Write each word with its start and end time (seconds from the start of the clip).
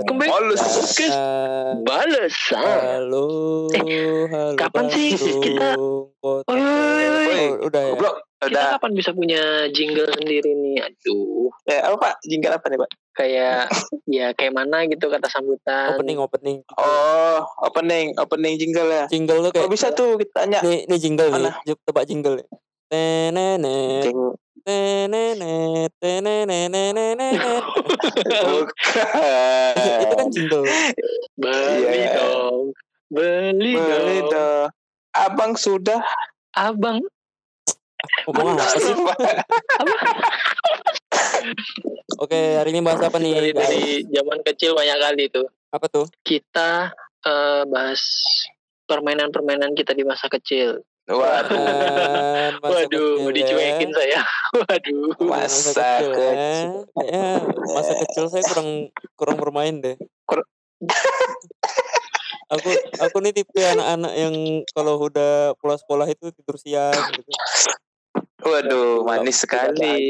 Welcome 0.00 0.16
back. 0.16 0.32
Halus. 0.32 0.60
Podcast 0.64 1.16
balasan. 1.84 2.64
Halo, 3.04 3.24
halo. 3.68 4.56
Kapan 4.56 4.84
sih 4.88 5.12
kita-. 5.12 5.76
Oh, 5.76 6.08
udah 7.60 7.82
ya. 7.84 7.92
Goblok. 7.92 8.16
Kita 8.40 8.48
Udah. 8.48 8.80
kapan 8.80 8.96
bisa 8.96 9.12
punya 9.12 9.68
jingle 9.68 10.08
sendiri 10.16 10.56
nih? 10.56 10.80
Aduh, 10.80 11.52
Eh, 11.68 11.76
apa 11.76 11.92
Pak? 12.00 12.14
Jinggal 12.24 12.56
apa 12.56 12.72
nih 12.72 12.80
Pak? 12.80 12.90
kayak 13.12 13.68
ya 14.08 14.32
kayak 14.32 14.56
mana 14.56 14.88
gitu 14.88 15.12
kata 15.12 15.28
sambutan. 15.28 15.92
Opening, 15.92 16.16
opening. 16.16 16.58
Oh, 16.80 17.44
opening, 17.60 18.16
opening 18.16 18.56
jingle 18.56 18.88
ya. 18.88 19.04
Jingle 19.04 19.44
Kok 19.44 19.52
kayak. 19.52 19.68
bisa 19.68 19.92
tuh 19.92 20.16
kita 20.16 20.48
tanya? 20.48 20.64
Nih, 20.64 20.88
nih 20.88 20.96
jingle 20.96 21.28
nih. 21.28 21.44
Mana? 21.44 21.52
Jep, 21.68 21.76
tebak 21.84 22.08
jingle 22.08 22.40
nih. 22.40 22.48
Tenenet, 22.88 23.60
tenenenenenet. 23.60 24.34
Bukan. 28.30 28.72
Itu 29.76 30.14
kan 30.16 30.28
jingle. 30.30 30.64
Beli 31.36 31.84
Iya. 31.86 32.10
dong. 32.16 32.64
Beli, 33.10 33.72
Beli 33.74 34.18
dong. 34.22 34.30
dong. 34.30 34.68
Abang 35.10 35.58
sudah 35.58 35.98
Abang 36.54 37.02
Ngomong 38.24 38.56
apa 38.56 38.78
sih? 38.80 38.94
Oke, 42.16 42.56
hari 42.56 42.72
ini 42.72 42.80
bahas 42.80 43.04
apa 43.04 43.20
nih? 43.20 43.32
dari, 43.36 43.50
dari 43.52 43.82
zaman 44.08 44.40
kecil 44.40 44.72
banyak 44.72 44.98
kali 44.98 45.24
tuh. 45.28 45.44
Apa 45.68 45.84
tuh? 45.88 46.06
Kita 46.24 46.96
eh, 47.28 47.62
bahas 47.68 48.00
permainan-permainan 48.88 49.76
kita 49.76 49.92
di 49.92 50.08
masa 50.08 50.32
kecil. 50.32 50.80
Waduh? 51.10 52.62
Masa 52.62 52.86
Waduh, 52.86 53.10
kecil, 53.18 53.34
dicuekin 53.34 53.90
ya? 53.90 53.96
saya. 53.98 54.20
Waduh. 54.62 55.06
masa 55.26 55.70
ya. 55.74 55.88
kecil. 56.06 56.70
Kayaknya 56.94 57.26
masa 57.66 57.92
kecil 57.98 58.24
saya 58.30 58.42
kurang 58.46 58.68
kurang 59.18 59.36
bermain 59.42 59.74
deh. 59.82 59.96
Kur- 60.24 60.46
aku 62.46 62.70
aku 62.98 63.16
nih 63.22 63.32
tipe 63.34 63.58
anak-anak 63.58 64.12
yang 64.14 64.34
kalau 64.70 65.02
udah 65.02 65.54
pulang 65.58 65.78
sekolah 65.78 66.06
itu 66.06 66.30
tidur 66.30 66.56
siang 66.58 66.94
gitu. 67.10 67.30
Waduh, 68.40 69.04
manis 69.04 69.44
sekali. 69.44 70.00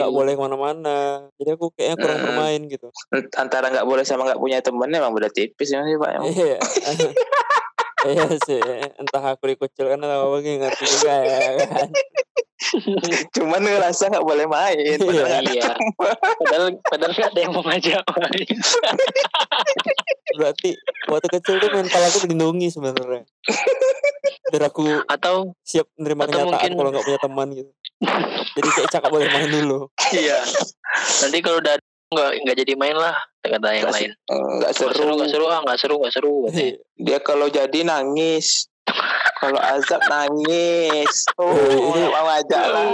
Gak 0.00 0.08
boleh 0.08 0.32
ke 0.32 0.40
mana-mana. 0.40 1.28
Jadi 1.36 1.50
aku 1.52 1.68
kayaknya 1.76 1.96
kurang 2.00 2.18
Hmm. 2.18 2.26
bermain 2.32 2.62
gitu. 2.64 2.88
Antara 3.36 3.68
nggak 3.68 3.84
boleh 3.84 4.06
sama 4.08 4.24
nggak 4.24 4.40
punya 4.40 4.58
temen 4.64 4.88
emang 4.88 5.12
beda 5.12 5.28
tipis 5.28 5.74
ya 5.74 5.84
sih 5.84 5.98
Pak. 6.00 6.12
Iya. 6.24 6.56
Iya 8.06 8.30
sih, 8.46 8.62
entah 8.94 9.24
aku 9.34 9.50
dikucilkan 9.50 9.98
atau 9.98 10.30
apa 10.30 10.36
gitu, 10.38 10.54
ngerti 10.62 10.84
juga 10.86 11.14
ya 11.18 11.38
kan. 11.66 11.88
Cuman 13.38 13.62
ngerasa 13.64 14.10
nggak 14.12 14.26
boleh 14.26 14.46
main. 14.46 14.76
Iya. 14.78 14.98
padahal 14.98 15.42
Iya. 15.46 15.70
Padahal 16.38 16.64
padahal 16.84 17.10
nggak 17.10 17.30
ada 17.32 17.40
yang 17.40 17.52
mau 17.54 17.64
ngajak 17.64 18.02
main. 18.14 18.48
Berarti 20.38 20.70
waktu 21.08 21.28
kecil 21.38 21.54
tuh 21.58 21.70
mental 21.72 22.02
aku 22.04 22.18
dilindungi 22.26 22.68
sebenarnya. 22.70 23.22
Biar 24.52 24.62
aku 24.68 24.84
Atau 25.06 25.54
siap 25.62 25.86
menerima 25.96 26.22
Atau 26.22 26.30
kenyataan 26.30 26.50
mungkin- 26.54 26.76
kalau 26.76 26.90
nggak 26.92 27.06
punya 27.06 27.20
teman 27.22 27.48
gitu. 27.54 27.70
Jadi 28.54 28.68
kayak 28.74 28.90
cakap 28.90 29.10
boleh 29.10 29.26
main 29.26 29.50
dulu. 29.50 29.78
iya. 30.14 30.38
Nanti 31.24 31.38
kalau 31.42 31.58
udah 31.58 31.74
nggak 32.08 32.30
nggak 32.40 32.56
jadi 32.58 32.72
main 32.74 32.96
lah 32.96 33.14
kata 33.38 33.68
yang 33.70 33.88
lain. 33.88 34.10
Nggak 34.24 34.48
Nggak 34.58 34.72
seru 34.74 35.06
nggak 35.14 35.30
seru 35.30 35.44
ah 35.46 35.60
nggak 35.60 35.78
seru 35.78 35.94
nggak 36.00 36.14
seru. 36.14 36.34
Dia 37.04 37.18
kalau 37.20 37.46
jadi 37.48 37.80
nangis. 37.84 38.68
kalau 39.38 39.60
azab 39.60 40.00
nangis. 40.02 41.12
Oh, 41.38 41.52
itu- 41.54 42.00
nggak 42.00 42.10
mau 42.10 42.28
aja 42.32 42.60
lah. 42.66 42.84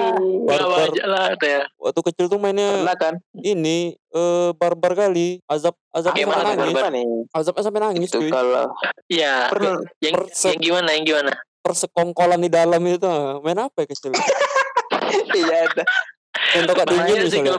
Barbar. 0.44 0.84
wajah 0.84 1.06
lah 1.06 1.24
katanya. 1.32 1.60
Waktu 1.78 2.00
kecil 2.04 2.26
tuh 2.26 2.36
mainnya 2.36 2.68
Pernah 2.76 2.96
kan? 2.98 3.14
ini 3.36 3.78
eh 3.94 4.50
barbar 4.52 4.92
kali. 4.92 5.38
Azab 5.46 5.78
azabnya 5.88 6.18
Gimana 6.20 6.42
sampai 6.44 6.66
tuh, 6.66 6.82
nangis. 6.84 7.24
Azabnya 7.30 7.62
sampai 7.62 7.80
nangis 7.80 8.10
Itu 8.10 8.18
kalau 8.28 8.66
Iya. 9.06 9.48
pernah 9.48 9.78
Yang 10.00 10.14
perse- 10.26 10.44
yang 10.44 10.58
gimana 10.60 10.88
yang 10.90 11.04
gimana? 11.06 11.32
Persekongkolan 11.62 12.36
di 12.38 12.50
dalam 12.52 12.82
itu 12.84 13.06
ah. 13.06 13.38
main 13.40 13.56
apa 13.56 13.78
ya 13.78 13.86
kecil? 13.88 14.12
iya 15.38 15.56
ada. 15.64 15.82
Main 16.34 16.64
tokak 16.66 16.86
dingin 16.90 17.16
misalnya. 17.26 17.52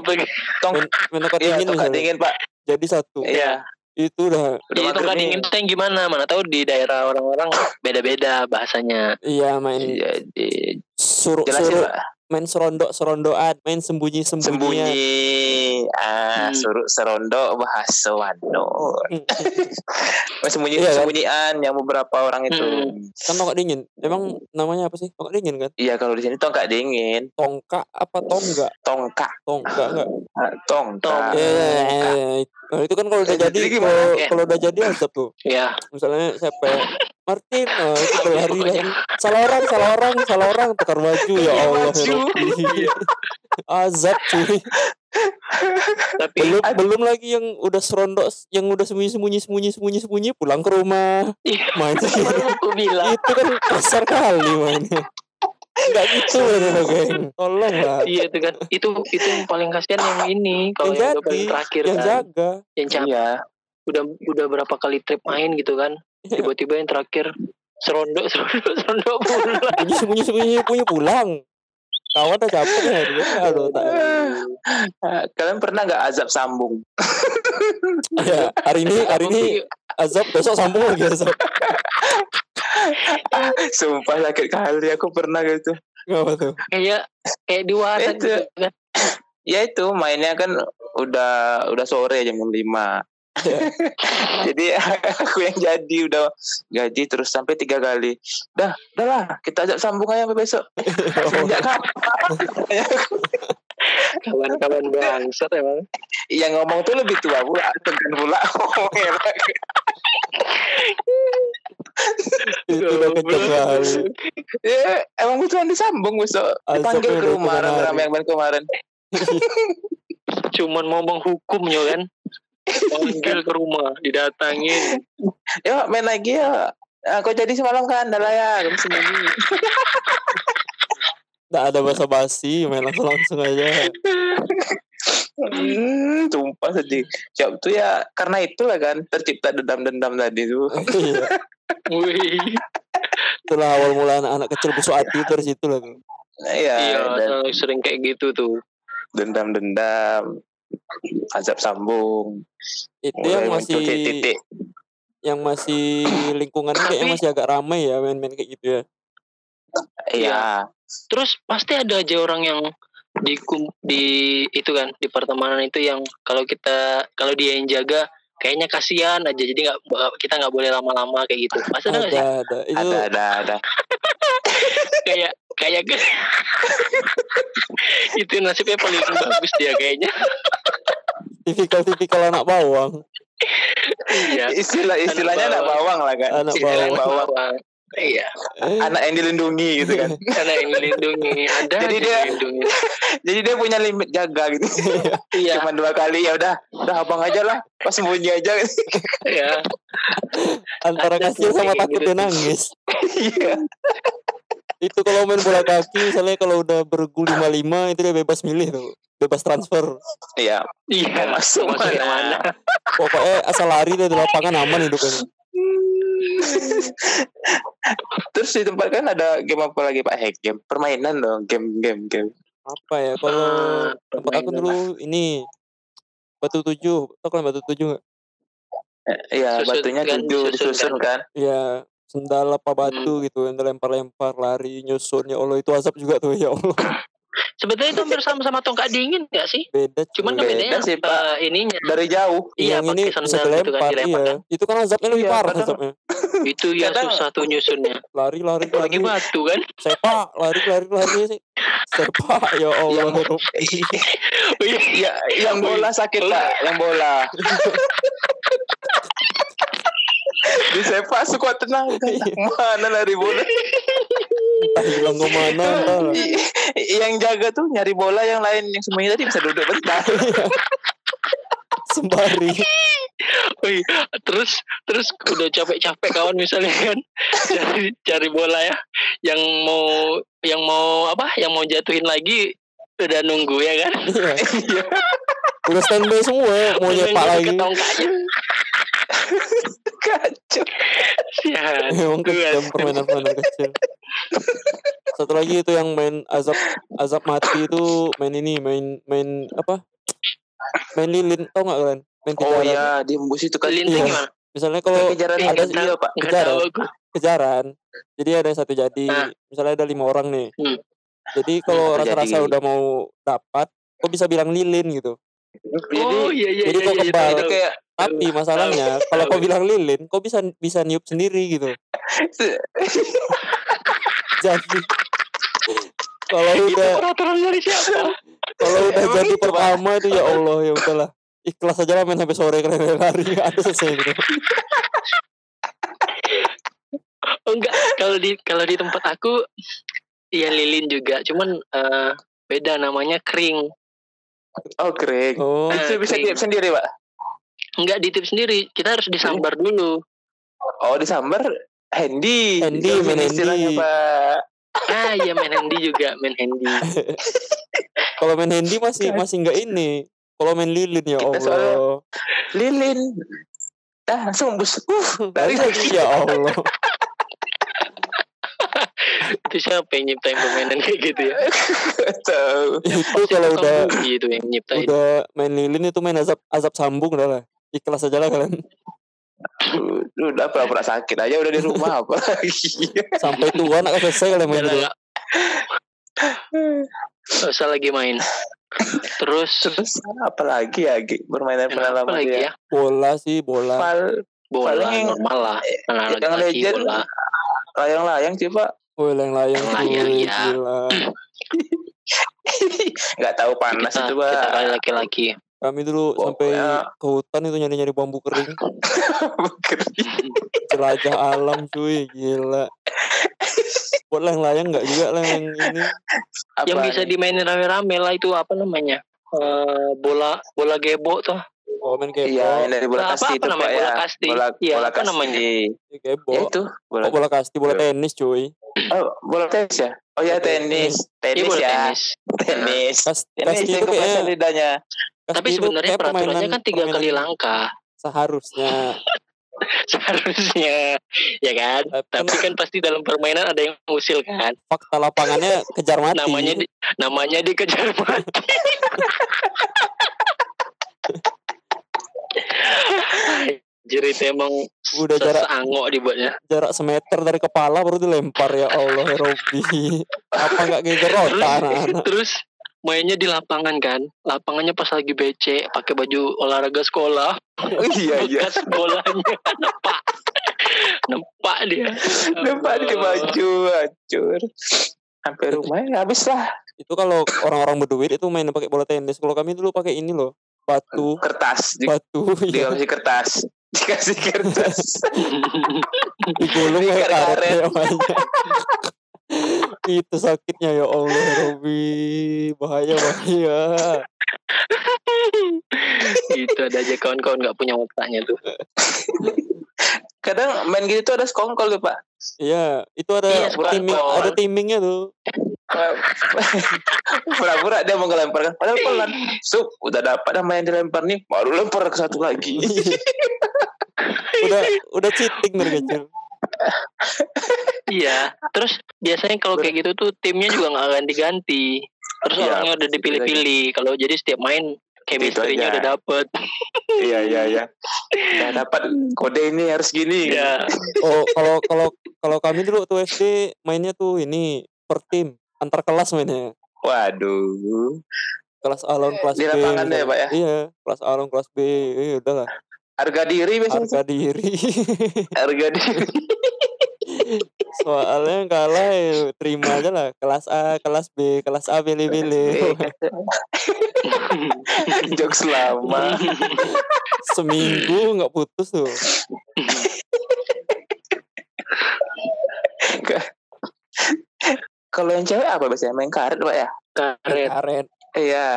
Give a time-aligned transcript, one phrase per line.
[0.64, 0.76] Tong
[1.12, 1.96] tokak iya dingin misalnya.
[1.96, 2.34] dingin Pak.
[2.66, 3.22] Jadi satu.
[3.24, 3.64] Iya.
[3.96, 6.02] Itu udah Jadi tongkat dingin itu yang gimana?
[6.12, 7.48] Mana tahu di daerah orang-orang
[7.80, 9.16] beda-beda bahasanya.
[9.24, 12.15] iya main Jadi suruh jelasin suruh Pak.
[12.26, 14.90] Main serondok serondoan, main sembunyi sembunyian.
[14.90, 15.86] Sembunyi.
[15.94, 16.54] Ah, Hmm.
[16.54, 18.98] suruh serondo bahasa wano.
[20.46, 20.96] Sembunyi Iya kan?
[21.00, 22.62] sembunyian yang beberapa orang itu.
[22.62, 23.10] Hmm.
[23.16, 23.80] Kan tongkat dingin.
[23.98, 25.10] Emang namanya apa sih?
[25.12, 25.70] Tongkat dingin kan?
[25.76, 28.72] Iya kalau di sini tongkat dingin, Tongkak apa tonggak?
[28.82, 30.08] tongkak, Tongkak enggak?
[30.34, 31.32] Ah, tongkak.
[31.34, 32.46] Iya, iya, iya, iya.
[32.66, 35.30] Nah, itu kan kalau udah jadi kalau kalau udah jadi azab tuh.
[35.42, 35.74] Ya.
[35.92, 36.66] Misalnya siapa?
[37.26, 38.82] Martin, itu berlari lagi.
[39.18, 41.90] Salah orang, salah orang, salah orang tukar baju ya Iya, Allah.
[41.90, 42.16] ya.
[42.22, 42.86] Rabbi.
[43.66, 44.58] azab cuy.
[46.18, 50.60] Tapi Belum belum lagi yang udah serondok, yang udah sembunyi sembunyi sembunyi sembunyi sembunyi pulang
[50.60, 51.32] ke rumah.
[51.42, 51.66] Iya.
[51.74, 51.96] Main
[52.52, 53.16] aku bilang.
[53.16, 55.02] itu kan kasar kali mainnya.
[55.76, 57.24] Enggak gitu loh, geng.
[57.32, 58.00] Tolong lah.
[58.04, 61.46] Iya itu kan itu itu yang paling kasihan yang ini kalau Yang yang, jadi, paling
[61.48, 62.50] terakhir yang kan jaga.
[62.76, 63.28] yang capek Iya.
[63.86, 65.94] udah udah berapa kali trip main gitu kan
[66.34, 67.32] tiba-tiba yang terakhir
[67.84, 71.30] serondok serondok serondok pulang Sembunyi sembunyi sembunyi punya pulang.
[72.16, 73.26] Kawan udah capek ya dia.
[73.44, 73.84] Aduh, tak.
[75.04, 76.80] Ah, Kalian pernah nggak azab sambung?
[78.16, 79.44] Ya, hari ini hari ini
[80.00, 81.32] azab besok sambung lagi azab.
[83.76, 85.76] Sumpah sakit kali aku pernah gitu.
[86.06, 86.54] Ngapa tuh?
[86.72, 87.08] kayak
[87.50, 88.30] kayak di waran Itu.
[88.30, 88.72] gitu kan
[89.46, 90.54] Ya itu mainnya kan
[90.98, 92.54] udah udah sore jam 5
[94.48, 94.66] Jadi
[95.24, 96.26] aku yang jadi udah
[96.72, 98.16] gaji terus sampai tiga kali.
[98.56, 100.64] Dah, dah lah kita ajak sambung aja sampai besok.
[101.34, 102.32] Sejak kapan?
[104.24, 105.84] kawan-kawan bangsat emang
[106.32, 109.14] yang ngomong tuh lebih tua pula, tekan pula ngomongnya.
[112.72, 113.92] Itu udah kenceng kali.
[114.64, 116.56] Ya, emang butuhan disambung besok.
[116.66, 118.64] Azab Dipanggil ke rumah rame-rame yang kemarin.
[120.56, 122.02] cuman mau menghukumnya kan
[122.66, 125.02] panggil ke rumah didatangin
[125.64, 126.74] Yuk main lagi ya.
[127.22, 129.30] Aku jadi semalam kan, dah lah ya, kamu sembunyi.
[131.54, 133.94] Nggak ada basa-basi, main langsung langsung aja.
[135.38, 137.06] Hmm, tumpah sedih.
[137.38, 140.70] Siap tuh ya karena itulah kan tercipta dendam-dendam tadi tuh.
[140.96, 141.26] Iya.
[141.90, 142.54] wih
[143.46, 145.82] Itulah awal mula anak-anak kecil busuk hati itu dari situ lah.
[145.82, 145.98] tuh.
[146.46, 148.62] Iya, iya dan sering kayak gitu tuh
[149.18, 150.42] dendam-dendam,
[151.32, 152.44] azab sambung,
[153.00, 154.38] Itu yang masih titik-titik.
[155.22, 158.82] yang masih lingkungan kayaknya Tapi- masih agak ramai ya main-main kayak gitu ya.
[160.08, 160.44] Iya,
[161.08, 162.62] terus pasti ada aja orang yang
[163.22, 164.04] di kum- di
[164.48, 168.08] itu kan di pertemanan itu yang kalau kita kalau dia yang jaga
[168.38, 169.36] kayaknya kasihan aja.
[169.36, 169.80] Jadi nggak
[170.16, 171.58] kita nggak boleh lama-lama kayak gitu.
[171.72, 172.20] Masa ada nggak sih?
[172.20, 172.58] Ada ada.
[172.64, 173.56] Itu Ada ada ada.
[175.08, 175.84] kayak kayak
[178.16, 180.12] itu nasibnya paling bagus dia kayaknya
[181.44, 183.04] tipikal-tipikal anak bawang
[184.10, 186.30] iya Istilah istilahnya anak Anak bawang lah kan.
[186.42, 187.28] Anak Istilah bawang.
[187.28, 187.54] bawang.
[187.96, 190.10] iya Eh, Anak yang dilindungi gitu kan.
[190.36, 192.64] karena yang dilindungi ada Jadi dia- yang dilindungi
[193.28, 194.68] Jadi dia punya limit jaga gitu.
[195.36, 197.58] iya Cuma dua kali ya udah, udah abang aja lah.
[197.78, 198.52] Pas sembunyi aja.
[199.26, 199.60] iya
[200.82, 202.08] antara tuh sama takut gitu.
[202.10, 202.72] dia nangis
[203.16, 203.54] Iya.
[204.78, 208.88] Itu kalau main bola kaki misalnya kalau udah bergu 55 itu dia bebas milih tuh
[209.16, 209.96] bebas transfer
[210.36, 210.60] Iya.
[210.86, 212.04] iya masuk mana?
[212.04, 212.38] mana
[212.92, 215.24] pokoknya asal lari dari lapangan aman hidupnya
[218.32, 220.16] Terus di tempat kan ada game apa lagi Pak?
[220.16, 222.30] Hack game, permainan dong, game game game.
[222.66, 225.46] apa ya kalau Ah, tempat aku permainan dulu ini
[226.36, 228.04] batu tujuh tau kan batu tujuh nggak
[229.30, 231.22] Iya, batunya kan, tujuh disusun disusun kan.
[231.32, 236.34] ya sendal apa batu gitu yang lempar-lempar lari nyusun ya Allah itu asap juga tuh
[236.34, 236.76] ya Allah
[237.56, 239.68] Sebetulnya itu hampir sama-sama tongkat dingin gak sih?
[239.68, 241.12] beda Cuman kan bedanya Beda sih, Pak.
[241.12, 241.80] eh, ininya.
[241.84, 242.44] Dari jauh.
[242.56, 244.38] Iya, yang ini sandal gitu kan, dilempar dilempar iya kan.
[244.48, 245.92] itu kan azabnya lebih Iya, parah kadang- azabnya
[246.52, 247.96] Itu ya Kadang- susah tuh nyusunnya.
[248.14, 249.60] lari lari lari Lagi batu kan.
[249.76, 251.40] sepak lari lari lari sih
[251.90, 253.42] sepak ya Allah Yang- Rob.
[253.52, 254.80] Iya.
[254.92, 255.12] Iya,
[255.42, 257.14] yang bola sakit Pak, yang bola.
[260.76, 261.92] Di sepak sekuat tenang.
[262.58, 263.44] Mana lari bola?
[265.56, 266.12] lah.
[266.16, 270.04] I- yang jaga tuh nyari bola yang lain yang semuanya tadi bisa duduk bentar.
[271.96, 272.52] sembari.
[273.64, 273.82] Wih,
[274.28, 276.98] terus terus udah capek-capek kawan misalnya kan?
[277.48, 278.76] Cari cari bola ya.
[279.24, 279.86] Yang mau
[280.44, 281.32] yang mau apa?
[281.40, 282.52] Yang mau jatuhin lagi
[283.00, 283.94] udah nunggu ya kan?
[284.68, 284.84] Iya.
[285.66, 287.58] Udah standby semua mau nyepak lagi.
[290.06, 290.18] ke
[291.54, 292.72] sian emang kejam kan.
[292.72, 293.70] permainan-permainan kecil
[295.14, 296.58] satu lagi itu yang main azab
[296.98, 299.86] azab mati itu main ini main main apa
[300.94, 303.74] main lilin tau nggak kalian main Oh kejaran iya, di embus itu kali.
[303.80, 304.06] Lilin tuh Iya.
[304.06, 306.12] gimana misalnya kalau Kejaran ada iya, Pak.
[306.18, 306.56] Kejaran.
[307.12, 307.66] kejaran
[308.16, 309.28] jadi ada satu jadi Nah.
[309.46, 310.78] misalnya ada lima orang nih Hmm.
[311.34, 312.84] jadi kalau Satu rasa-rasa udah mau
[313.22, 315.16] dapat kok bisa bilang lilin gitu
[315.96, 317.16] oh iya iya jadi iya, kok iya, kebal.
[317.16, 321.72] tahu, Itu kayak tapi masalahnya kalau kau bilang lilin kau bisa bisa niup sendiri gitu.
[324.44, 324.80] Jadi
[326.28, 328.12] kalau udah peraturan dari siapa?
[328.60, 331.10] kalau udah Emang jadi gitu, pertama itu ya Allah ya udahlah.
[331.46, 334.12] Ikhlas aja lah main sampai sore kalian lari nggak ada selesai gitu.
[337.46, 337.74] Oh enggak.
[337.98, 339.46] Kalau di kalau di tempat aku
[340.34, 341.22] iya lilin juga.
[341.22, 342.12] Cuman eh,
[342.50, 343.70] beda namanya kering.
[344.82, 345.38] Oh kering.
[345.38, 346.34] oh Itu bisa kering.
[346.34, 346.86] tiup sendiri, Pak.
[347.76, 350.02] Enggak ditip sendiri kita harus disambar dulu
[350.82, 351.46] Oh, disambar
[351.94, 352.58] handy.
[352.60, 353.78] Handy, Itu main istilahnya, handy.
[353.78, 354.38] Pak.
[354.92, 356.68] ah iya main handy juga main handy
[358.20, 360.04] kalau main handy masih masih nggak ini
[360.36, 362.04] kalau main lilin ya Kita Allah
[362.52, 363.00] Lilin.
[364.04, 364.84] Dah langsung embus.
[364.84, 365.90] Uh, lari lagi.
[365.98, 366.52] ya Allah
[369.50, 371.38] itu siapa yang nyiptain permainan kayak gitu ya
[372.22, 372.68] Tahu.
[372.84, 377.28] itu kalau udah gitu yang nyiptain udah main lilin itu main azab azab sambung udah
[377.30, 377.42] lah
[377.72, 378.54] ikhlas aja lah kalian
[380.16, 382.88] Lu udah pura-pura sakit aja udah di rumah apa lagi.
[383.16, 384.94] sampai tua nak selesai kalian main nggak
[387.48, 388.18] usah lagi main
[389.18, 391.24] terus Terus apa lagi ya, Gi?
[391.24, 392.42] Permainan apa pengalaman lagi dia.
[392.42, 394.00] ya bola sih bola Pal,
[394.48, 397.00] bola Paling yang- normal lah anak yang legend bola
[397.76, 398.70] layang-layang sih, Pak.
[398.96, 400.32] oh layang-layang Layang, ya.
[400.48, 400.80] gila
[403.18, 404.50] Nggak tahu panas kita, itu, kita Pak.
[404.50, 405.26] kali laki-laki
[405.58, 408.52] kami dulu Pokoknya- sampai ke hutan itu nyari-nyari bambu kering
[410.68, 412.68] jelajah alam cuy gila
[414.08, 415.82] buat layang-layang nggak juga layang ini
[416.56, 421.40] Apa yang bisa dimainin rame-rame lah itu apa namanya Eh, bola bola gebok tuh
[421.82, 423.66] oh main kebo Iya, yang dari bola Nah, apa- kasti apa itu, namanya?
[423.66, 423.96] Pak Bola ya.
[423.98, 424.28] kasti.
[424.28, 425.08] Bola, Iya, bola apa kasti.
[425.08, 425.40] namanya?
[425.86, 427.04] Ya, kebo Ya itu, bola.
[427.04, 427.82] oh, bola kasti bola Iya.
[427.84, 428.44] tenis cuy
[428.88, 429.92] Oh, bola tenis ya?
[430.16, 430.96] Oh ya, tenis.
[430.96, 431.68] Iya Tenis bola ya.
[431.68, 432.02] tenis
[432.38, 432.98] Tenis.
[433.04, 434.70] Kas, Tenis kasti yang itu kayak lidahnya.
[435.26, 438.96] Tapi sebenarnya peraturannya kan tiga kali langkah seharusnya.
[439.88, 441.00] Seharusnya
[441.40, 441.88] ya kan?
[441.88, 444.52] Tapi tapi kan pasti dalam permainan ada yang usil kan?
[444.68, 446.20] fakta lapangannya kejar mati.
[446.20, 446.66] Namanya di,
[447.00, 448.44] namanya dikejar mati.
[453.86, 454.50] Jadi itu emang
[454.98, 456.32] Udah jarak- sesangok dibuatnya.
[456.50, 459.62] jarak semeter dari kepala baru dilempar ya Allah ya Robbi
[460.34, 462.02] apa nggak geger otak anak-anak?
[462.02, 462.42] terus
[462.86, 464.06] mainnya di lapangan kan.
[464.22, 467.34] Lapangannya pas lagi becek, pakai baju olahraga sekolah.
[467.66, 468.46] Oh, iya iya.
[468.46, 470.02] Bekas bolanya nempak.
[471.10, 471.90] nempak dia.
[472.38, 474.40] Lupa di baju hancur.
[475.26, 476.46] Sampai rumahnya habis lah.
[476.78, 479.18] Itu kalau orang-orang berduit itu main pakai bola tenis.
[479.18, 480.38] Kalau kami dulu pakai ini loh,
[480.70, 481.82] batu, Kertas.
[481.82, 483.30] Di, batu, ya, dikasih kertas.
[483.74, 484.78] Dikasih kertas.
[486.40, 487.58] digulung kayak karet.
[489.86, 493.62] Itu sakitnya ya Allah Robi bahaya bahaya
[496.36, 498.38] itu ada aja kawan-kawan nggak punya otaknya tuh.
[500.22, 502.02] Kadang main gitu tuh ada skongkol tuh pak.
[502.42, 505.14] Iya itu ada Iya, timing ada timingnya tuh
[507.38, 508.58] Pura-pura dia mau ngelemparkan.
[508.58, 509.10] Padahal pelan.
[509.42, 511.26] Sup, udah dapat nama yang dilempar nih.
[511.26, 512.62] Baru lempar ke satu lagi.
[514.46, 514.62] udah
[514.94, 516.15] udah cheating dari kecil
[517.88, 518.34] Iya.
[518.52, 521.86] Terus biasanya kalau kayak gitu tuh timnya juga nggak ganti-ganti.
[522.26, 523.64] Terus Iya, orangnya udah dipilih-pilih.
[523.72, 524.74] Kalau jadi setiap main
[525.06, 525.72] chemistry-nya aja.
[525.72, 526.26] udah dapet.
[526.98, 527.64] iya iya iya.
[528.10, 528.82] Udah dapat
[529.14, 530.34] kode ini harus gini.
[530.34, 530.66] Ya.
[531.00, 531.88] oh kalau kalau
[532.18, 538.02] kalau kami dulu tuh SD mainnya tuh ini per tim antar kelas mainnya Waduh.
[538.60, 540.06] kelas A lawan kelas Di B lapangan deh, misalnya.
[540.06, 540.28] Pak, ya?
[540.34, 541.58] iya kelas A lawan kelas B
[541.94, 542.50] eh udahlah
[542.96, 543.86] Harga diri biasanya.
[543.86, 544.52] harga diri
[545.38, 546.06] Harga diri.
[547.84, 552.78] Soalnya yang kalah ya terima aja lah kelas A kelas B kelas A pilih-pilih
[555.20, 556.16] Jokes lama.
[557.36, 558.88] seminggu nggak putus tuh
[564.96, 565.92] Kalau yang cewek apa biasanya?
[565.92, 566.68] Main karet pak ya?
[566.96, 567.50] Karet.
[567.52, 568.56] karet Iya.